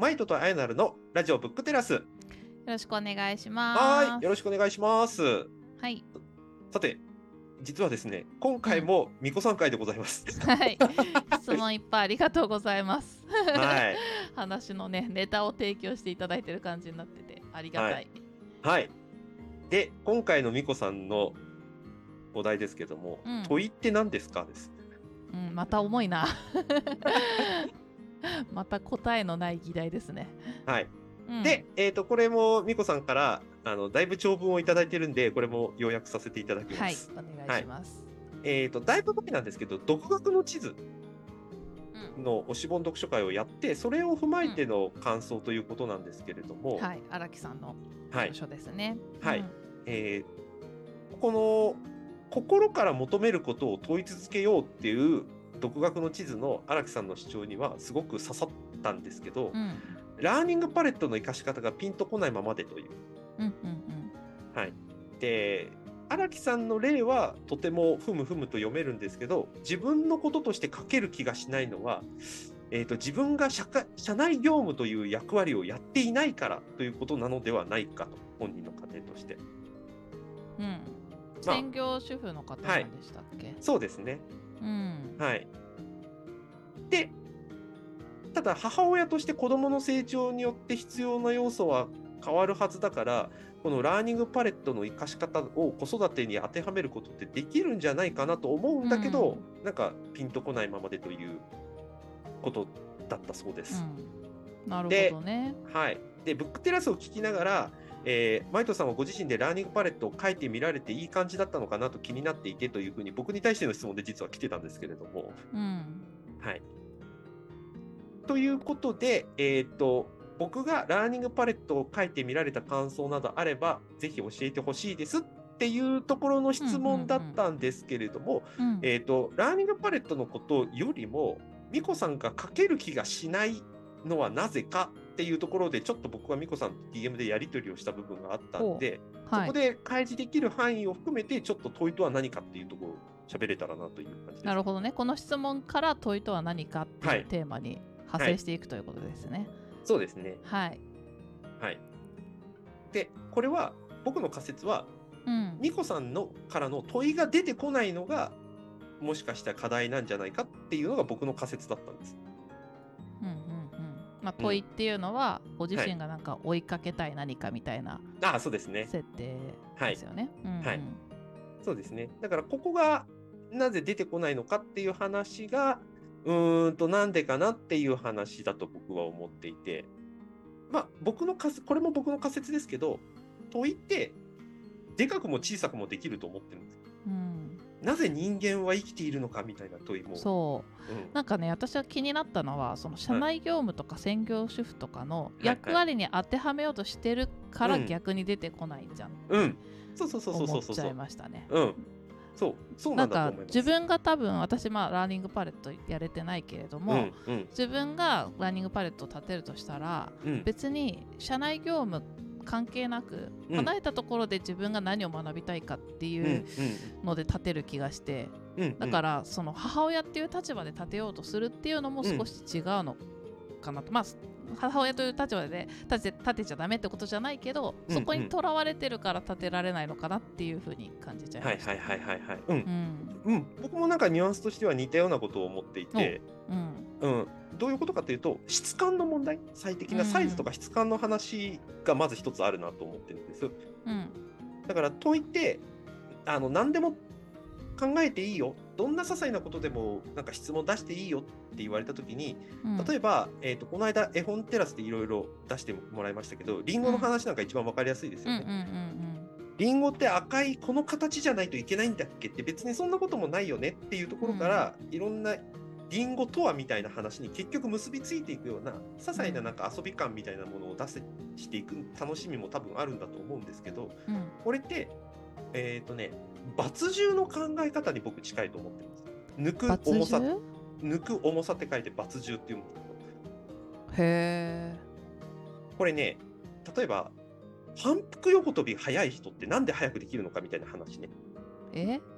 [0.00, 1.92] マイトとアイナルのラジオブックテラス。
[1.92, 2.00] よ
[2.66, 4.08] ろしくお願いします。
[4.08, 5.22] はい、よろしくお願いします。
[5.78, 6.02] はい。
[6.72, 6.96] さて、
[7.60, 10.24] 実はですね、今回もミコさん会でございます。
[10.40, 10.78] はい。
[11.42, 13.26] 質問いっぱいありがとうございます。
[13.28, 13.96] はい。
[14.34, 17.92] 話のね、ネタを提供していただいてる感じになってて、ありがたい。
[17.92, 18.08] はい
[18.62, 18.90] はい。
[19.68, 21.34] で、今回のミコさんの
[22.32, 24.72] お題ですけども、うん問いって何ですかです。
[25.34, 26.26] うん、また重いな。
[28.52, 30.28] また答えのない議題ですね。
[30.66, 30.88] はい。
[31.28, 37.14] うんで、えっ、と、これもミコさんから、あの、だいぶ長文をいただいてるんで、これも要約させていただきまはいす。、お
[37.46, 38.04] 願いします。
[38.42, 40.74] えっ、と、だいぶ前なんですけど、独学の地図
[42.16, 47.76] うんの推し本読書会をやって、それを踏まえての感想ということなんですけれども、はい、荒木さんの
[48.10, 48.98] はい著書ですね。
[49.20, 49.50] はいうん
[49.86, 50.40] えー
[51.20, 51.90] この
[52.30, 55.24] 心から求めることを問い続けようっていう
[55.60, 58.48] 独学の地図の荒木さんの主張にはすごく刺さっ
[58.82, 59.74] たんですけど、うん、
[60.18, 62.90] ラーニングパレットの活かし方がピンとこないままでという。
[63.38, 64.12] うん、うん、
[64.54, 64.72] はい、
[65.20, 65.70] で
[66.08, 72.02] 荒木さんの例はとてもふむふむと読めるんですけど自分のこととして書ける気がしないのは、
[72.70, 79.38] えー、と自分が社会社内業務という役割をやっていないからということなのではないかと本人の過程として。
[80.58, 81.00] うん。
[81.40, 84.18] 専業主婦の方なんでしたっけ、そうですね
[84.62, 85.16] うん。
[85.18, 85.46] はい。
[86.88, 87.10] で、
[88.34, 91.88] ただ母親として子供の成長によって必要な要素は
[92.24, 93.30] 変わるはずだから、
[93.62, 101.38] このラーニングパレットの活かし方を子育てに当てはめることってできるんじゃないかなと思うんだけど、なんかピンとこないままでという
[102.42, 102.66] こと
[103.08, 103.84] だったそうです。
[104.64, 105.54] うん、なるほどね。
[105.72, 106.00] はい。
[106.24, 107.70] で、ブックテラスを聞きながら、
[108.04, 116.02] えーマイトさんはご自身でラーニングパレットを書いてみられていい感じだったのかなと気になっていてというふうに僕に対しての質問で実は来てたんですけれども、うん。
[116.40, 116.62] はい。
[118.26, 125.22] ということで、えっ、と、僕がラーニングパレットを書いてみられた感想などあれば、ぜひ教えてほしいですっ
[125.58, 131.38] ていうところの質問だったんですけれども、うんえっ、と、ラーニングパレットのことよりも、
[131.70, 133.62] ミコさんが書ける気がしない
[134.04, 139.00] のはなぜかっていうところで、ちょっと僕はミコさんと DM でやり取りをした部分があったんで、はい
[139.30, 142.96] そこで開示できる範囲を含めて、ちょっと問いとは何かっていうところを
[143.28, 144.44] 喋れたらなという感じです。
[144.44, 144.90] なるほどね。
[144.90, 149.46] この質問から問いとは何かってはいいうテーマに派生していくということですね。
[149.84, 150.36] そうですね。
[150.42, 150.80] はい。
[151.60, 151.78] はい。
[152.92, 153.72] で、これは
[154.04, 154.84] 僕の仮説は、
[155.26, 155.58] うん。
[155.60, 158.32] ミコさんのからの問いが出てこないのが、
[159.00, 162.16] もしかしたら課題なんじゃないかっていうのが僕の仮説だったんです。
[164.22, 168.86] まあ問いっていうのは、ご自身がなんか追いかけたい何かみたいなああ、そうですね。
[168.90, 169.36] 設定
[169.78, 170.28] ですよね。
[170.64, 170.80] はい
[171.62, 172.08] そうですね。
[172.22, 173.04] だからここが
[173.52, 175.78] なぜ出てこないのかっていう話が、
[176.24, 179.84] うーんとなんでかなっていう話だと僕は思っていて、
[180.70, 182.98] まあ僕の仮説、これも僕の仮説ですけど、
[183.50, 184.12] 問いって
[184.96, 186.82] でかくも小さくもできると思ってるんです。
[187.06, 187.39] うん
[187.82, 190.16] なぜ人間は生きているのかみたいな問いも。
[190.16, 199.56] そううんなんかね私は気になったのはその社内業務とか専業主婦とかのい役割に当てはめようとしてるからうん逆に出てこないじゃんうん。
[199.94, 200.94] そうそうそうそう思っちゃいそうそう。
[200.94, 201.46] ましたね。
[201.50, 201.74] うん。
[202.36, 203.56] そう、そうなんんだと思います。
[203.56, 210.42] 自分が多分私まあラーニングパレットやれてないけれども、うん、うん、自分がラーニングパレットを立てるとしたらうん。
[210.44, 212.02] 別に社内業務
[212.44, 213.56] 関係なくうん。
[213.56, 216.44] 離れたところで自分が何を学びたいかってうん、いう
[217.04, 218.28] ので立てる気がして。
[218.78, 222.96] だからその母親っていう立場で立てようとするっていうのも少し違うの
[223.60, 224.04] かなと、まあ
[224.56, 231.70] 母親という立場で立て立てちゃダメってことじゃないけど、うんそこにとらわれてるから立てられないのかなっていうふうに感じちゃいました。
[231.70, 232.38] はいはいはいはいはい。
[232.48, 233.10] うん。
[233.24, 233.32] う。
[233.32, 233.34] ん。
[233.34, 237.08] うん、僕もなんかニュアンスとしては似たようなことを思っていて、うん。
[237.08, 237.28] うん、
[237.60, 243.44] どういうことかというと質感の問題最適なサイズとか質感の話がまず一つあるなと思ってるんです。
[243.44, 243.48] う
[243.92, 244.08] ん。
[244.66, 245.60] だから問いって
[246.24, 246.92] あの何でも
[247.78, 251.28] 考えていいよどんな些細なことでもなんか質問出していいよって
[251.58, 252.34] 言われた時に
[252.64, 252.84] うん。
[252.84, 259.00] 例えば、えー、とこの間絵本テラスでいろいろ出してもらいましたけどリンゴの話なんか一番わかりやすいですよね。
[259.58, 265.36] リンゴって赤いこの形じゃないといけないんだっけって別にそんなこともないよねっていうところから、いろんな
[265.90, 271.02] リンゴとはみたいな話に結局結びついていくような些細ななんか遊び感みたいなものを出せ
[271.36, 274.88] していく楽しみも多分あるんだと思うんですけどうんうんこれって
[275.52, 276.12] えっ、とね
[276.56, 279.04] 抜重の考え方に僕近いと思ってます。
[279.38, 280.40] 抜く抜重さ重
[280.82, 282.84] 抜く重さって書いて抜重っていうんですけど
[283.92, 284.76] へえ
[285.76, 286.16] これね
[286.76, 287.10] 例えば
[287.76, 291.08] 反復横跳び速い人ってなんで速くできるのかみたいな話ね。
[291.72, 291.96] え？
[291.96, 292.00] ん。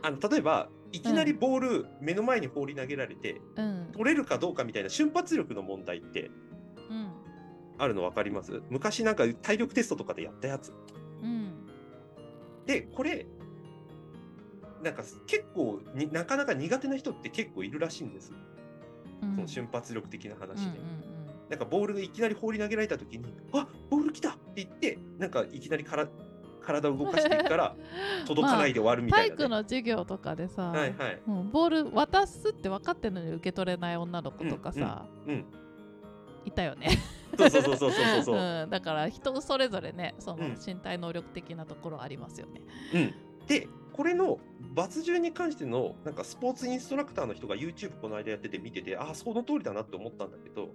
[0.02, 3.88] あの例えばいきなりボール目の前に放り投げられて、うん。
[3.92, 6.30] 取れるかどうかみたいな瞬発力の問題って
[6.90, 7.12] うん。
[7.78, 8.62] あるの分かります？
[8.70, 10.72] 昔なんか体力テストとかでやったやつ。
[11.22, 11.52] うん。
[12.66, 13.26] でこれ
[14.82, 18.32] なんか結構になかなか苦手な人って結構いるらしいんです。
[19.22, 19.34] うん。
[19.36, 20.78] その瞬発力的な話で。
[20.78, 21.20] うんうん。
[21.50, 26.08] なんかボールがいきなり放り投げられた時に「あボール来た!」言ってなんかいきなりから
[26.60, 27.74] 体を動かしていくから
[28.26, 31.20] 届かないで終わるみたいな、ね体育の授業とかでさ、はいはい。
[31.26, 35.44] うんボール渡すって分かってるのに受け取れない女の子とかさ、うん。
[36.44, 36.88] いたよね、
[37.36, 38.36] そうそうそうそうそうそう。
[38.64, 42.62] うん、だから人それぞれねそのうん身体能力的なところありますよね。
[42.94, 44.38] うん、でこれの
[44.74, 50.70] 罰順に関してのなんかスポーツインストラクターの人が YouTube この間やってて見ててああその通りだなって思ったんだけど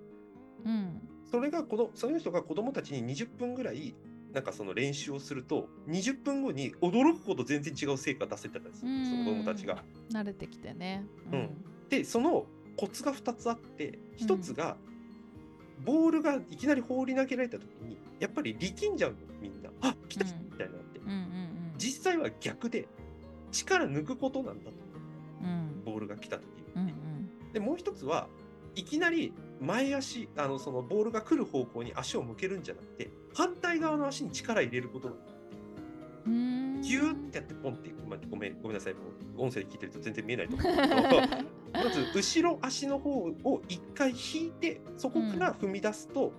[0.66, 3.96] うんそれがこのその人が子供たちに20分ぐらい
[4.34, 9.84] なんかその練習をすると20分後に驚くほど全然違う成果出せたんですようんその子供たちが。
[10.12, 11.06] 慣れてきてね。
[11.32, 11.50] うん
[11.90, 12.46] でその
[12.76, 14.76] コツが2つあって1つが、
[15.86, 19.70] ボールがいきなり放り投げられた時にやっぱり力んじゃうのみんな。
[19.82, 21.00] あ来た来たみたいになって。
[21.00, 21.46] うんうん
[21.78, 22.88] 実際は逆で
[23.52, 24.72] 力抜くことなんだと
[25.42, 25.52] うんう
[25.82, 26.74] んボールが来た時に。
[26.76, 28.28] うんうんでもう一つは
[28.76, 29.32] いきなり
[29.62, 35.18] 前足あのそのボールが来る方向に足を向けるんじゃなくて反対側の足に力入れることなん。
[36.82, 39.00] ギューってやってポンって、まあ、ごめんごめんなさいも
[39.38, 41.22] う音声で聞いてると全然見えないと思うんだけど
[41.74, 46.32] まず後ろ足の方を一回引いてそこから踏み出すと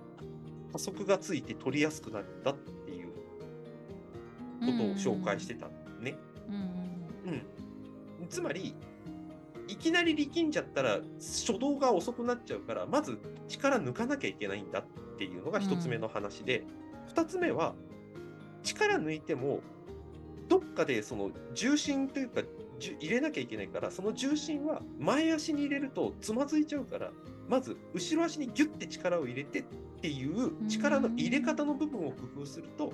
[0.71, 3.11] 加速がついて取りやすくなるんだっていうこ
[4.65, 5.71] とを紹介してたん。
[6.01, 6.17] ね。
[6.47, 6.55] うん
[7.31, 7.41] うん。
[8.21, 8.75] うん、つまり
[9.67, 16.63] いきなり力んじゃったら初動が遅くなっちゃうからまず力抜かなきゃいけないんだっていうのが一つ目の話で、
[17.07, 17.73] 二つ目は
[18.63, 19.61] 力抜いても
[20.47, 22.41] どっかでその重心というか
[22.79, 27.11] じゅ入れなきゃいけないからその重心は前足に入れるとつまずいちゃうから
[27.49, 29.63] まず後ろ足にギュッて力を入れてっ
[30.01, 32.93] ていう力の入れ方の部分を工夫すると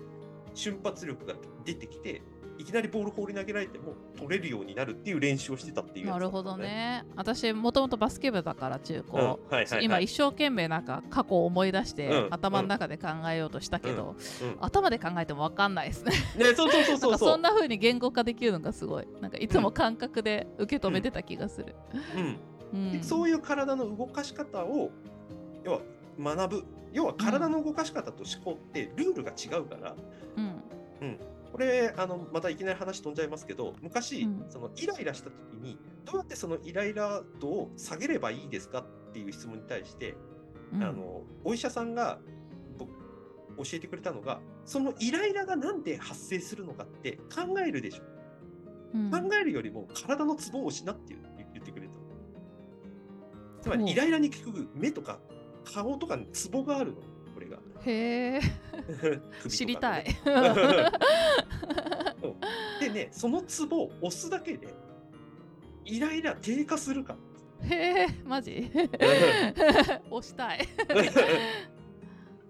[0.54, 1.34] 瞬発力が
[1.66, 2.22] 出てきて
[2.58, 6.58] いきなりボール放り投げられても取れるようになるっていう練習をしてたっていうやつなるほど。
[6.58, 7.04] ね。
[7.16, 16.12] 私もともとバスケ部だから中高、うんはいはいはい今一生懸命なんか過去を思い出して、うん頭の中で考えようとしたけど、うん頭で考えても分かんないですね。
[16.38, 17.38] ね、そうそうそうそうそ。
[17.38, 19.08] んな風に言語化できるのがすごい。
[19.22, 21.76] なんかいつも感覚で受け止めてた気がする。
[22.16, 22.38] うん
[22.74, 24.90] うんでそういう体の動かし方を
[25.64, 25.82] 要は
[26.20, 29.96] 学ぶ要は体の動かし方と思考ってルールが違うから、
[30.38, 31.20] うん
[31.54, 34.46] これあのまたいきなり話飛んじゃいますけど昔、うん。
[34.50, 40.16] そのイライラした時にどうやってそのイライラ度を下げればいいですかっていう質問に対して、
[40.74, 40.84] うん。
[40.84, 42.18] あのお医者さんが
[42.80, 42.92] 僕
[43.58, 48.04] 教えてくれたのがそのイライラがなんで発生するのかって考えるでしょ、
[48.96, 49.12] うん。
[49.12, 51.20] 考えるよりも体のツボを失って言
[51.54, 51.94] 言ってくれた。
[51.94, 52.00] の
[53.62, 55.20] つまりイライラに効く目とか
[55.72, 56.98] 顔とかにツボがあるの
[57.86, 58.42] へえ。
[59.50, 60.06] 知りたい。
[62.80, 64.74] でねそのツボを押すだけで
[65.86, 67.16] イライラ低下するか
[67.62, 68.72] へえマジ？
[70.10, 70.68] 押したい。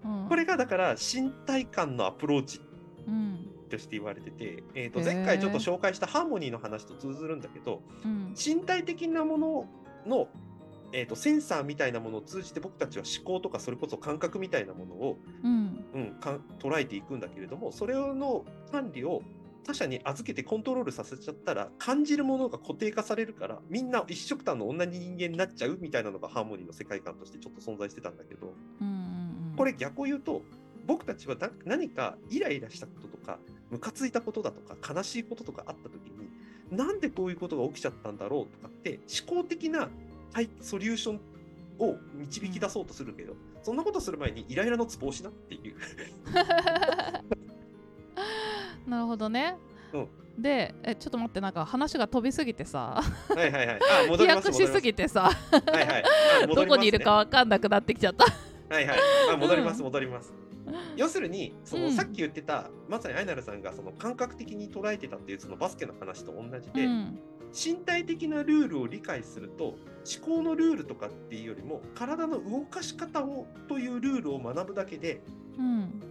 [0.04, 0.28] うん。
[0.28, 2.60] これがだから身体感のアプローチ
[3.06, 3.50] うん。
[3.70, 8.34] として言われてて、えー、と前回ちょっと紹介したハーモニーの話と通ずるんだけどうん。
[8.34, 9.68] 身体的なもの
[10.06, 10.28] の、
[10.96, 15.84] えー、とセンサーみたいなものを通じて僕たちは思考とかそれこそ感覚みたいなものを、うん。
[15.92, 19.22] うん、か捉えていくんだけれどもそれの管理を
[19.64, 30.42] 他者に預けてコントロールさせちゃったら感じるものが固定化されるからみんな一緒くたんの同じ人間になっちゃうみたいなのがハーモニーの世界観としてちょっと存在してたんだけどうんうんこれ逆を言うと
[30.86, 33.38] 僕たちはな何かイライラしたこととか
[33.70, 36.28] ムカついたことだとか悲しいこととかあった時に
[36.76, 40.13] なんでこういうことが起きちゃったんだろうとかって思考的なはい
[40.60, 41.20] ソリューション
[41.78, 45.76] を導き出そうとするけど、そんなことする前にイライラのツボをしなっていう。
[48.88, 49.56] なるほどね。
[49.92, 53.78] うんでえちょっと待ってなんか話が飛びすぎてさはいはいはい。
[54.04, 54.48] あ、戻飛ります。
[54.48, 55.30] 躍しすぎてさ、
[56.52, 58.24] どこにいるかわかんなくなってきちゃった。
[58.68, 58.98] はいはい。
[59.32, 60.32] あ、戻ります、うん戻ります。
[60.96, 67.18] 要するに、その、うんさっき言ってた、まさにアイナルさんがその感覚的に捉えてたっていうそのバスケの話と同じで、うん
[67.54, 75.22] 身体的なルールを理解すると思考のルールとかっていうよりも体の動かし方をというルールを学ぶだけで、
[75.56, 75.64] うん。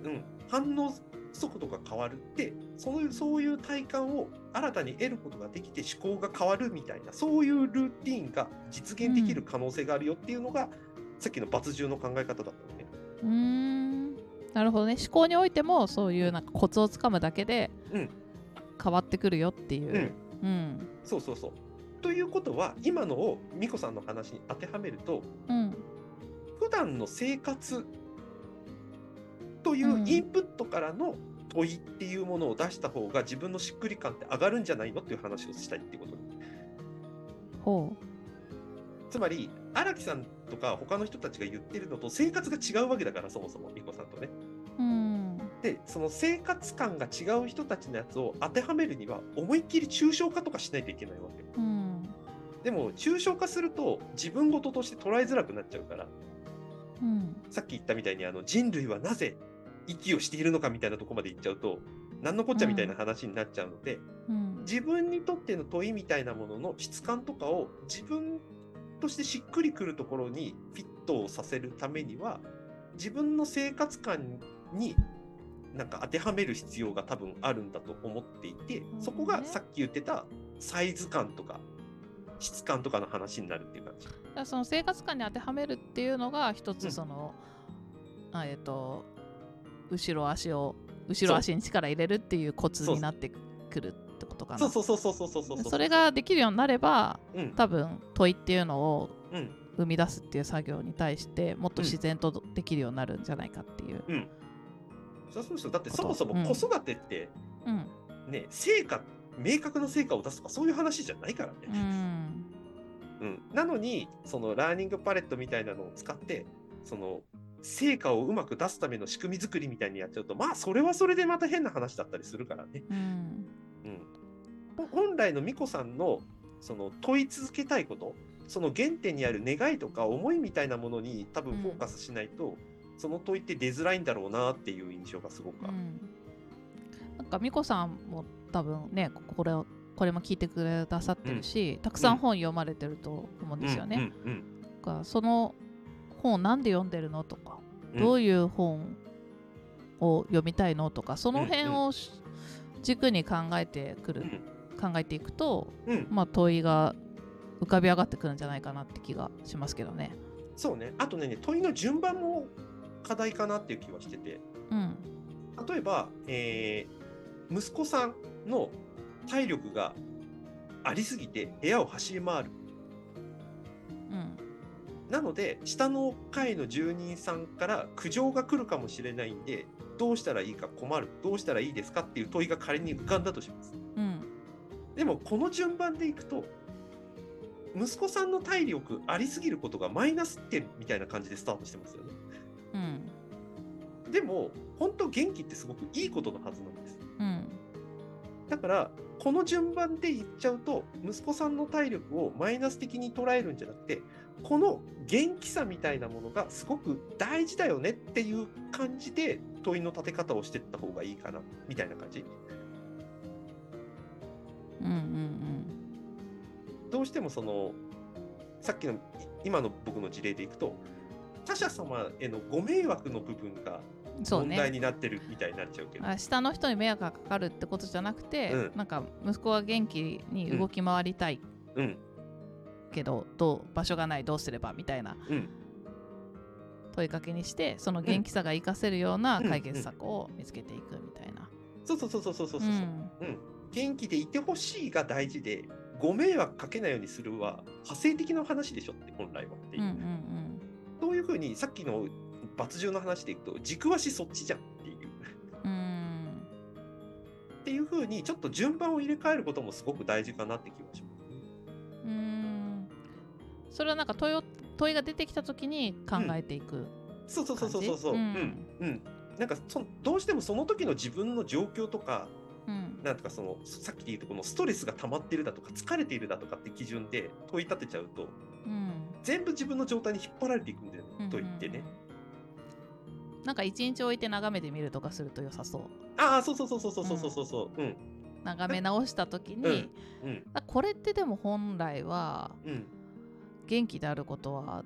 [0.03, 0.93] うん、反応
[1.33, 10.69] 速度が変わるってそのそういう体感を新たに得ることができて思考が変わるみたいなそういうルーティンが実現できる可能性があるよっていうのが、
[11.19, 12.85] さっきの罰順の考え方だったのね。
[13.23, 14.15] うーん。
[14.53, 14.95] なるほどね。
[14.99, 18.09] 思考においてもそういうなんかコツをつかむだけでうん。
[18.81, 19.91] 変わってくるよっていう。
[19.91, 20.87] う、んうん。
[21.03, 21.51] そうそうそう。
[22.01, 25.75] ということは今のを美子さんの話に当てはめるとうん。
[26.59, 27.85] 普段の生活
[29.63, 31.15] というインプットからの
[31.49, 36.13] 問いっていうものを出した方が自分のしっくり感って上がるんじゃないのっていう話をしたいっていうこと。
[37.63, 37.95] ほ
[39.09, 44.27] つまり荒木さんとか他の人たちが言ってるのと生活が違うわけだからそもそも美子さんとね。
[45.63, 51.43] でその生活感が違う人たちのやつを当てはめるには思いっきり抽象化とかしないといけないわけ。
[51.57, 52.09] うん。
[52.63, 56.07] でも抽象化すると自分事として捉えづらくなっちゃうから
[57.01, 57.35] うん。
[57.49, 59.37] さっき言ったみたいにあの人類はなぜ
[59.87, 61.79] 息をしているのかみたいなところまで言っちゃうと
[62.21, 64.59] 何のこっちゃみたいな話になっちゃうので、うん。
[64.65, 68.41] 自分にとっての問いみたいなものの質感とかを自分
[68.99, 72.41] としてしっくりくるところにフィットをさせるためには
[72.95, 74.39] 自分の生活感
[74.73, 74.95] に
[75.73, 80.25] なんか当てはめる必要が多分あるんだと思っていてそこがさっき言ってた
[80.59, 81.59] サイズ感とか
[82.39, 84.07] 質感とかの話になるっていう感じ。
[84.07, 87.33] だからその生活感に当てはめるっていうのが一つその、
[88.33, 89.05] うん、えっ、ー、と
[89.89, 90.75] 後ろ足を
[91.07, 93.31] 後ろ足に力入れるっていうコツになって
[93.69, 94.59] くるってことかな。
[94.59, 99.09] そうそうそうそうそうそうそれができるようになれば、うん、多分問いっていうのを
[99.77, 104.03] 生み出すっていう作業に対してもっと自然とできるようになるんじゃないかっていう。
[104.07, 104.27] うん。
[105.33, 107.29] そうそうそうだってそもそも子育てって
[107.65, 107.87] うん。
[108.31, 109.01] ね、成果
[109.37, 111.57] 明確な成果を出すとかそういう話じゃないからね。
[111.67, 112.45] うん。
[113.21, 116.45] うん、なのにそのラーニングパレットみたいなのを使って
[116.83, 117.21] その
[117.61, 122.83] 成果をうまく出すための仕組み作りみたいにやっちゃうとまあそれはそれでまた変な話だったりするからね。
[122.89, 123.45] うん。
[123.85, 124.01] うん、
[124.77, 126.19] ほ本来の美子さんの
[126.59, 128.15] その問い続けたいこと
[128.47, 132.57] その原点にある願いとか思いみたいなものに多分フォーカスしないと、
[133.03, 135.73] その問いって出づらいんだろうなっていう印象がすごくある。
[135.73, 135.99] うん。
[137.17, 139.65] なんか美子さんも多分ねこれを
[139.97, 144.13] これも聞いてくださってるし、たくさん本読まれてると思うんですよね。
[145.03, 145.53] その
[146.21, 147.59] 本をなんで読んでるのとか、
[147.93, 147.99] うん。
[147.99, 148.95] どういう本
[149.99, 152.09] を読みたいのとかその辺をし
[152.83, 154.23] 軸に考えてくる、
[154.79, 155.97] 考えていくと、うん。
[155.97, 156.95] うんまあ、問いが
[157.59, 160.15] 浮かび上がってくるんじゃないかなって気がしますけどね。
[160.55, 160.93] そうね。
[160.99, 162.45] あとね問いの順番も
[163.03, 164.39] 課題かなっていう気はしてて。
[164.71, 164.97] うん。
[165.67, 167.03] 例えば、えー
[167.53, 168.15] 息子さん
[168.47, 168.69] の
[169.29, 169.93] 体力が
[170.83, 172.51] ありすぎて部屋を走り回る。
[174.11, 174.37] うん。
[175.09, 179.67] なので下の階の住人さんから苦情が来るかもしれないんで
[179.99, 181.07] どうしたらいいか困る。
[181.21, 183.73] どうしたらいいですかっていう問いが仮に浮かんだとします。
[183.95, 184.21] うん。
[184.95, 186.45] でもこの順番でいくと
[187.75, 192.09] 息子さんの体力ありすぎることがマイナス点みたいな感じでスタートしてますよね。
[192.09, 192.22] うん
[194.13, 196.99] でも本当元気ってすごくいいことのはずなんです。
[197.19, 197.47] うん。
[198.47, 204.01] だからこの順番で言っちゃうと息子さんの体力をマイナス的に捉えるんじゃなくて
[204.43, 212.23] この元気さみたいなものがすごく大事だよねっていう感じで問いの立て方をしていった方がいいかなみたいな感じ。
[214.81, 215.33] うんうん
[216.91, 217.71] どうしてもその
[218.61, 218.97] さっきのい
[219.45, 220.75] 今の僕の事例でいくと
[221.45, 223.79] 他者様へのご迷惑の部分が
[224.21, 228.71] 問題になってるみたいになっちゃうけど、あ下の人に迷惑がかかるってことじゃなくて、うん。
[228.75, 231.39] なんか息子は元気に動き回りたい
[231.75, 231.97] うん
[232.91, 235.49] けど、どう場所がないどうすればみたいなうん。
[236.95, 239.49] 問いかけにしてその元気さが活かせるようなうん。
[239.49, 241.49] 解決策を見つけていくみたいな。
[241.85, 242.73] そうそうそうそうそうそうそう、うん。
[242.73, 242.75] う
[243.31, 243.37] ん、
[243.71, 245.67] 元気でいてほしいが大事で、
[245.99, 249.83] ご迷惑かけないようにするは、派生的な話でしょって、本来はっていう。
[249.83, 250.61] うんうん。
[251.01, 252.05] そういうふうに、さっきの
[252.57, 254.97] 抜獣の話でいくと、軸足そっちじゃんっていう。
[255.63, 256.03] うんうん
[257.61, 261.37] っていうふうに、ちょっと順番を入れ替えることもすごく大事かなって気がしますね。
[262.03, 262.89] うーん
[263.69, 264.43] それはなんか問いを
[264.75, 266.85] 問いが出てきた時に考えていく
[267.25, 268.13] そうそうそうそうそうそう。
[268.13, 269.01] ううんん、うん。
[269.39, 272.27] なんかそどうしてもその時の自分の状況とか、
[272.67, 278.29] うんなんとかそのさっきで言うとこのストレスが溜まってるだとか疲れているだとかって基準で問い立てちゃうと
[278.65, 278.91] うん
[279.23, 281.83] 全部自分の状態に引っ張られていくんだよね、問いってね。
[283.45, 285.81] なんか一日置いて眺めてみるとかすると良さそう。
[286.17, 287.81] ああそうそうそうそうそうそうそうそう。
[287.81, 287.95] うん。
[288.43, 289.89] 眺め直した時に、
[290.23, 290.43] うん。
[290.67, 292.85] これってでも本来はうん。
[293.67, 294.83] 元気であることは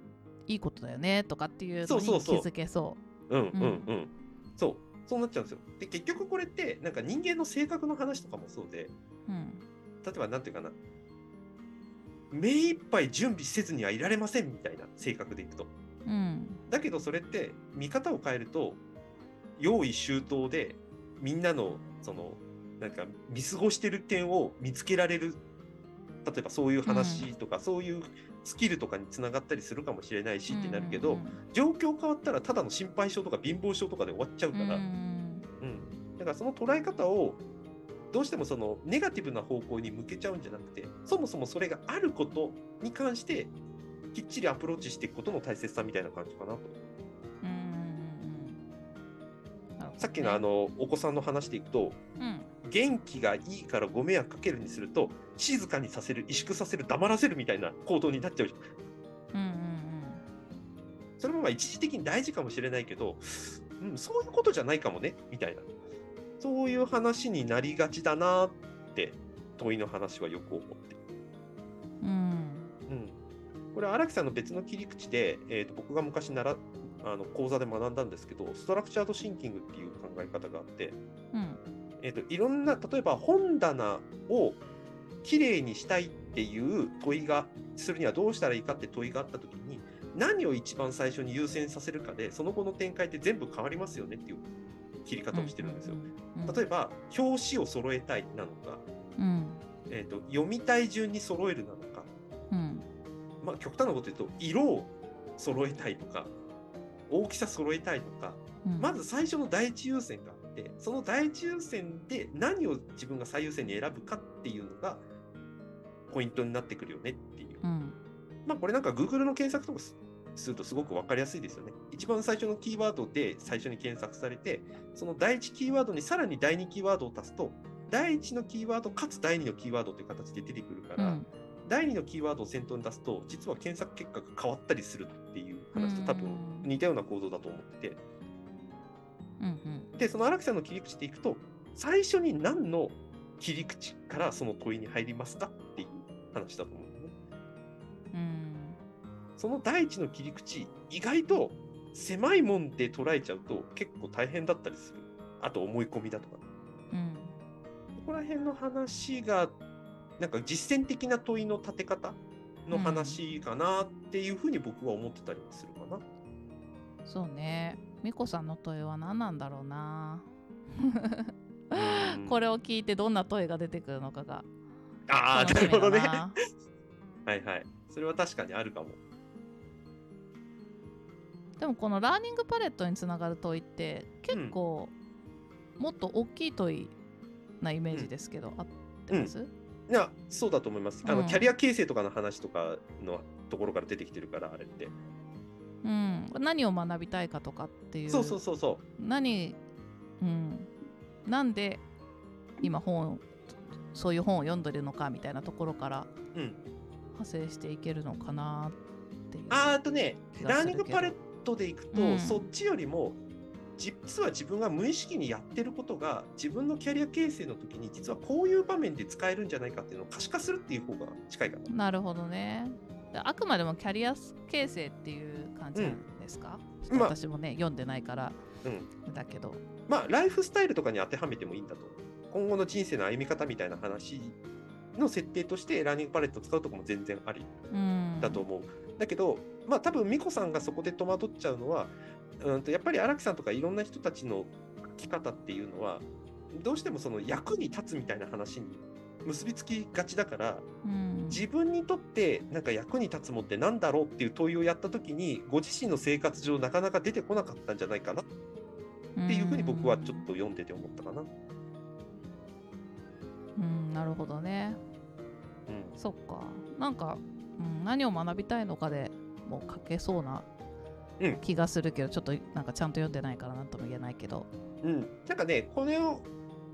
[0.47, 2.39] いいことだよねとかっていうのに気そうそうそう。
[2.41, 2.97] づけそ
[3.29, 3.37] う。
[3.37, 4.07] んうんうん。
[4.55, 4.75] そう。
[5.07, 5.59] そうなっちゃうんですよ。
[5.79, 8.91] で結局これってなんか人間の性格の話とかもそうでう。
[9.29, 9.59] うん。
[10.03, 10.71] 例えばなんていうかな。
[12.31, 15.65] 目いっぱい準備せずにはいられませんみたいな性格でいくと
[16.07, 16.47] うん。
[16.69, 18.73] だけどそれって見方を変えると
[19.59, 20.75] 用意周到で
[21.21, 22.33] みんなのその
[22.79, 25.35] なんか見過ごしてる点を見つけられる
[26.25, 28.03] 例えばそういう話とか、そういう
[28.43, 34.77] スキルとかにつながったりするかもしれないしってなるけど、うん状況変わったらただの心配性とか貧乏症とかで終わっちゃうから、うんうん。
[34.81, 34.85] う
[36.15, 37.33] ん、だからその捉え方を
[38.11, 43.47] どうしてもそのネガティブな方向に向けちゃうんじゃなくてそもそもそれがあることに関して
[44.17, 46.59] きっちりアプローチしていくことの大切さみたいな感じかなと。
[49.99, 52.41] さっきのあのお子さんの話でいくとうん。
[52.71, 58.49] 元気がいいからご迷惑かけるにすると静かにさせる萎縮させる黙らせるみたいな行動になっちゃう
[59.35, 59.53] うんうん
[61.19, 63.15] それもまあ一時的に大事かもしれないけど、
[63.81, 65.61] うん、そういうことじゃないかもねみたいな。
[66.39, 68.49] そういう話になりがちだなっ
[68.95, 69.13] て
[69.57, 70.95] 問いの話はよく思って。
[72.03, 72.36] うんうんうん、
[73.77, 76.57] これ荒木さんの別の切り口で、えー、と僕が昔習っ
[77.05, 80.91] あの講座で学んだんですけどストラクチャードシンキングっていう考え方があって、
[81.31, 81.55] うん。
[82.01, 84.53] えー、といろんな例えば本棚を
[85.21, 89.79] きれいにしたいっていう問いがするにはどうしたらいいかって問いがあった時に
[90.15, 94.37] 何を一番最初に優先させるかでその後の展開って全部変わりますよねっていう
[95.05, 95.93] 切り方をしてるんですよ。
[96.51, 98.79] 例えば表紙を揃えたいなのか、
[99.19, 99.45] うん。
[99.91, 102.06] えー、と読みたい順に揃えるなのかうん
[103.47, 104.85] まあ、極端なこと言うと色を
[105.37, 106.25] 揃えたいとか
[107.09, 108.33] 大きさ揃えたいとか
[108.65, 114.97] うんまず最初の第一優先があってその第一優先で何を自分が最優先に選ぶかっていうのが
[116.11, 117.59] ポイントになってくるよねっていう。
[117.63, 117.93] うん
[118.45, 119.95] まあこれなんか Google の検索とかす
[120.35, 121.71] するとすごく分かりやすいですよね。
[121.91, 124.61] 一番最初のキーワードで最初に検索されて
[124.93, 127.51] その第一キーワードにさらに第二キーワードを足すと
[127.89, 131.25] 第一のキーワードかつ第二のキーワードという形で出てくるから、うん
[131.67, 136.29] 第2のキーワードを先頭に出すと実は検索結果が変わったりするっていう話と多分
[136.63, 137.97] うん似たような構造だと思ってて
[139.41, 141.37] うんうんでその荒木さんの切り口でいくと
[141.75, 142.89] 最初に何の
[143.39, 145.87] 切り口からその問いに入りますかっていう
[146.33, 146.99] 話だと思うんね。
[148.13, 148.53] うん
[149.35, 151.51] その第一の切り口意外と
[151.93, 154.99] 狭いもんで捉えちゃうと結構大変だったりする。
[155.41, 156.37] あと思い込みだとか。
[156.93, 157.13] うん
[158.07, 159.49] ここら辺の話が
[160.19, 162.13] なんか実践的な問いの立て方
[162.67, 165.99] の話かなっていうふうに僕は思ってたりもするかな。
[167.05, 170.21] そうねみこさんの問いは何なんだろうな
[171.71, 174.43] うん これを聞いてどんな問いが出てくるのかが
[175.09, 175.99] ああ、なるほどね。
[175.99, 176.33] な
[177.25, 177.63] はいはい。
[177.89, 178.89] それは確かにあるかも。
[181.59, 184.87] でもこのラーニングパレットにつながる問いって結構
[185.79, 186.87] もっと大きい問い
[187.61, 188.67] なイメージですけど、合っ
[189.07, 189.45] てます、い
[189.93, 191.03] や、そうだと思います。
[191.05, 194.87] あの、うんキャリア形成とかの話とかのところから出てきてるから、あれって。
[195.83, 199.55] うん、何を学びたいかとかっていうそうそうそうそ何、
[200.21, 200.67] うん、
[201.27, 201.79] なんで
[202.61, 203.17] 今本を
[203.93, 206.39] そういう本を読んでるのかみたいなところからう。
[206.39, 206.55] うん。
[207.17, 213.13] 派生していけるのかなっていうあーあとね、ラーニングパレットでいくと、うんそっちよりも、
[213.77, 221.75] 実は自分が無意識にやってることが自分のキャリア形成の時に実はこういう場面で使えるんじゃないかっていうのを可視化するっていう方が近いかな。
[221.75, 222.69] なるほどね。
[223.13, 224.15] であくまでもキャリア
[224.49, 228.31] 形成っていう感じなんですか、ちょっとまあ私もね読んでないから、
[228.65, 229.13] うん。
[229.13, 229.53] だけど。
[229.87, 231.81] まあ、ライフスタイルとかに当てはめてもいいんだと。
[232.33, 234.21] 今後の人生の歩み方みたいな話
[234.97, 238.61] の設定としてラーニングパレットを使うとかも全然ありうんだと思う。
[238.99, 241.87] だけど、まあ多分美子さんがそこで戸惑っちゃうのは、
[242.45, 244.45] うんとやっぱり荒木さんとかいろんな人たちの
[244.83, 245.99] 書き方っていうのは、
[246.63, 248.77] どうしてもその役に立つみたいな話に
[249.25, 251.25] 結びつきがちだから、うん。
[251.27, 258.25] 自分にとってなんか役に立つもんってなんだろうっていう問いをやった時に、ご自身の生活上なかなか出てこなかったんじゃないかなっ
[259.27, 261.23] ていうふうに僕はちょっと読んでて思ったかな。
[263.57, 264.75] うんなるほどね。
[265.67, 265.99] うん。
[265.99, 266.43] そっか。
[266.79, 267.17] なんか、
[267.59, 269.11] うん、何を学びたいのかで
[269.49, 270.56] もう書けそうなうん
[271.41, 274.45] 気がするけど、ちょっとなんかちゃんと読んでないからなんとも言えないけど。
[274.83, 276.21] うん、なんかね、これを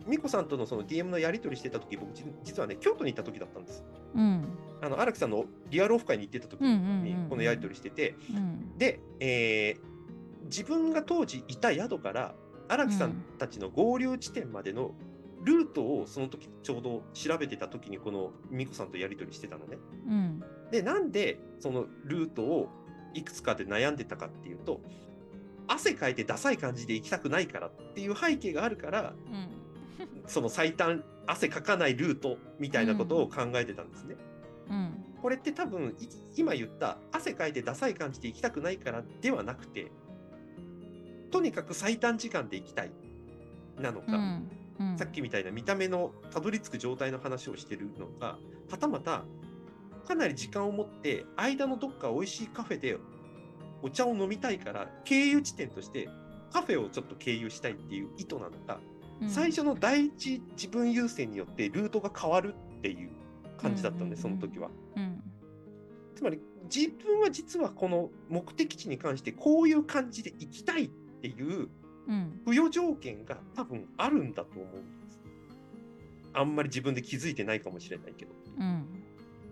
[0.08, 3.84] 美子さんとのその DM のやり取りしてた時僕じ実はね京都に行った時だったんです。
[4.16, 4.46] うん。
[4.82, 8.78] あの荒木さんのリアルオフ会に行ってた時うんうんうんうんにこのやり取りしてて、うん。
[8.78, 9.94] で、えー
[10.46, 12.36] 自分が当時いた宿から
[12.68, 14.92] 荒木さんたちの合流地点までの
[15.44, 19.78] ルートをその時ちょうど調べてた時にこの美子さんとやり取りしてたのね。
[20.08, 20.44] うん。
[20.72, 22.70] でなんでそのルートを
[23.14, 24.82] いくつかで悩んでたかっていうと
[25.68, 29.64] 汗かいてダサい感じで行きたくないからっていう背景があるからうん。
[30.28, 34.16] その最短汗かかないルートみたいなことを考えてたんですね。
[34.70, 35.06] うん。
[35.22, 39.92] これって多分い今言った汗かいてダサい感じで行きたくないからではなくて
[41.32, 42.92] とにかく最短時間で行きたい
[43.80, 44.50] なのか、うん。
[44.80, 44.98] うん。
[44.98, 48.38] さっきみたいな見た目のたどり着く状態の話をしてるのか
[48.70, 49.24] はたまた
[50.08, 52.98] かなり時間を持って間のどっか美味しいカフェで
[53.82, 56.10] お茶を飲みたいから経由地点として
[56.52, 58.94] カフェをちょっと経由したいっていう意図なのか、うん
[59.30, 63.10] 最初の第一自分優先によってルートが変わるっていう
[63.58, 64.70] 感じだったんで、うんその時は。
[64.98, 65.24] うん
[66.16, 66.40] つまり
[66.74, 70.90] 自分は実はこの目的地に関してこういう感じで行きたいっ
[71.22, 71.70] ていう
[72.08, 75.22] うん付与条件が多分あるんだと思うんです。
[76.34, 78.32] あんまり自分で気づいてないかもしれないけど。
[78.60, 79.03] うん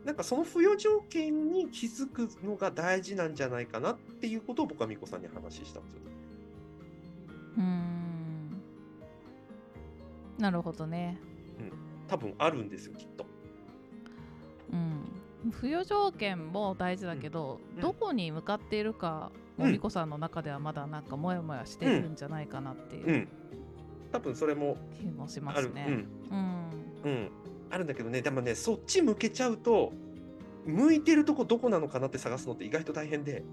[0.05, 6.01] なんかその付与条件に気づくのが大事なんじゃないかなっていうことを僕は美子さんに話したんですよ。
[7.57, 8.61] うん
[10.39, 11.19] なるほどね
[12.07, 13.25] 多分あるんですよ、きっと。
[14.73, 15.03] うん
[15.51, 23.27] 付与条件も大事だけど、うんどこに向かっているかうんもみこさんの中ではまだなんかモヤモヤしてるんじゃないかなっていううん
[24.11, 25.55] 多分それも気もしま。
[25.55, 25.85] すね。
[25.87, 26.07] うん。
[27.05, 27.31] うんうん。
[27.71, 29.93] あるんだけどね、でもね、そっち向けちゃうと、
[30.65, 33.43] 向いてるとこどこなのかなって探すのって意外と大変で。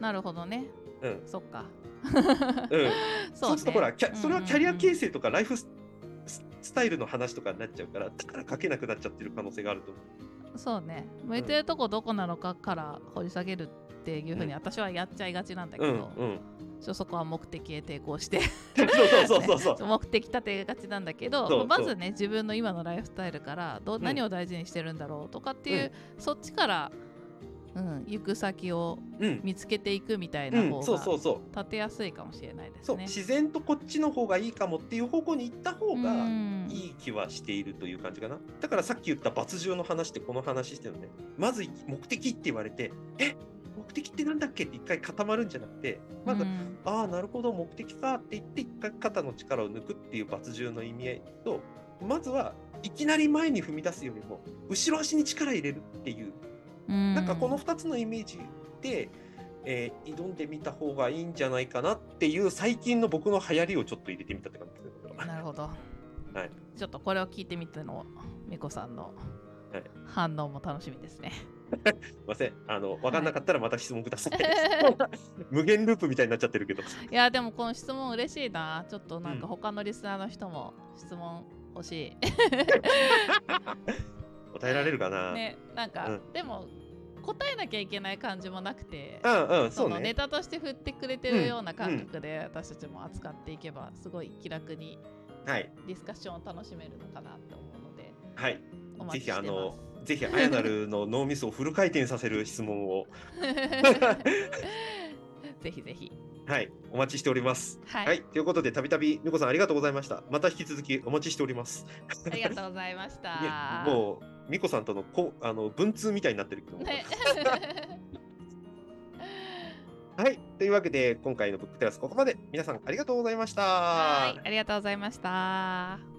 [0.00, 0.66] なるほどね。
[1.02, 1.22] うん。
[1.26, 1.64] そっか。
[2.04, 2.90] うん。
[3.34, 5.66] そそうするとほら、キャそれはキャリア形成成とかライフス
[6.74, 10.00] タイルの話とかになっちゃうから、だから書けなくなっちゃってる可能性があると思
[10.54, 10.58] う。
[10.58, 11.06] そうね。
[11.24, 16.40] 向いてるとこどこなのかから掘り下げるっていうふうに私はやっちゃいがちなんだけうんど、うん。
[16.80, 18.40] そこは目的へ抵抗して
[18.76, 19.88] そうそうそうそうそう。
[19.88, 26.92] 目的立てがちなんだけどまずね自分の今のライフスタイルからどううん何を大事にしてるんだろうとかっていう、そっちから、
[27.74, 29.40] うん、行く先をうん。
[29.42, 31.40] 見つけていくみたいうん、な方そうそがうそう。
[31.56, 33.04] 立てやすいかもしれないですね。
[33.04, 38.38] 自然とこっちの方がいいかもっていう方向に行った方がうんいい気はしているという感じかな。
[38.60, 41.08] だからさっき言った罰獣の話ってこの話してるのね。
[41.38, 43.34] まず目的って言われて、え？
[43.76, 46.78] 目的ってなんだっけって一回固まるんじゃなくて、まず、うん。
[46.84, 51.60] ああ、なるほど、目的かって言って、一回肩の力を抜くっていう罰獣の意味合いと、
[52.00, 56.32] まずはいきなり前に踏み出すよりも、後ろ足に力入れるっていう、
[56.88, 58.38] なんかこの2つのイメージ
[58.80, 59.10] で、
[59.64, 65.26] えー挑んでみた方がいいんじゃないかなっていう最近の僕の流行りをちょっと入れてみたって感じですね。
[65.26, 65.62] なるほど、
[66.32, 66.50] はい。
[66.76, 68.06] ちょっとこれを聞いてみての
[68.48, 69.12] みこさんの
[69.72, 69.82] はい。
[70.04, 71.32] 反応も楽しみですね。
[71.32, 71.55] すい
[72.26, 72.52] ません。
[72.66, 74.32] あの、わかんなかったらまた質問ください。
[75.50, 76.82] 無限ループみたいになっちゃってるけど。
[76.82, 82.16] いやでもこの質問嬉しいなちょっとなんかうん他のリスナーの人も質問欲しい。
[84.52, 86.66] 答えられるかな、ねなんか、うんでも
[87.22, 89.20] 答えなきゃいけない感じもなくて。
[89.24, 90.14] うんうん、そのネね。
[90.14, 94.98] タとして振ってくれてるような感覚で私たちも扱っていけばすごい気楽に
[95.44, 95.72] はい。
[95.88, 98.62] ディスカッションを楽しめるのかなって思うのではい。
[98.98, 99.76] お待ぜひ、ちしてまあの、
[100.06, 103.40] ぜひ、あやなるの脳みそをフル回転させる質問を、す。
[105.62, 106.10] ぜひぜひ。
[106.46, 107.80] はい、お待ちしております。
[107.86, 108.22] はい、はい。
[108.22, 110.22] ということで、たびたび、みこさんありがとうございました。
[110.30, 111.84] また引き続きお待ちしております。
[112.24, 113.82] ありがとうございました。
[113.84, 116.84] もう、みこさんとのこあの文通みたいになってるけども。
[116.84, 117.04] ね。
[120.16, 120.38] はい。
[120.56, 122.36] というわけで、今回のブックテラスここまで。
[122.52, 123.62] 皆さんありがとうございました。
[123.62, 126.15] はい、ありがとうございました。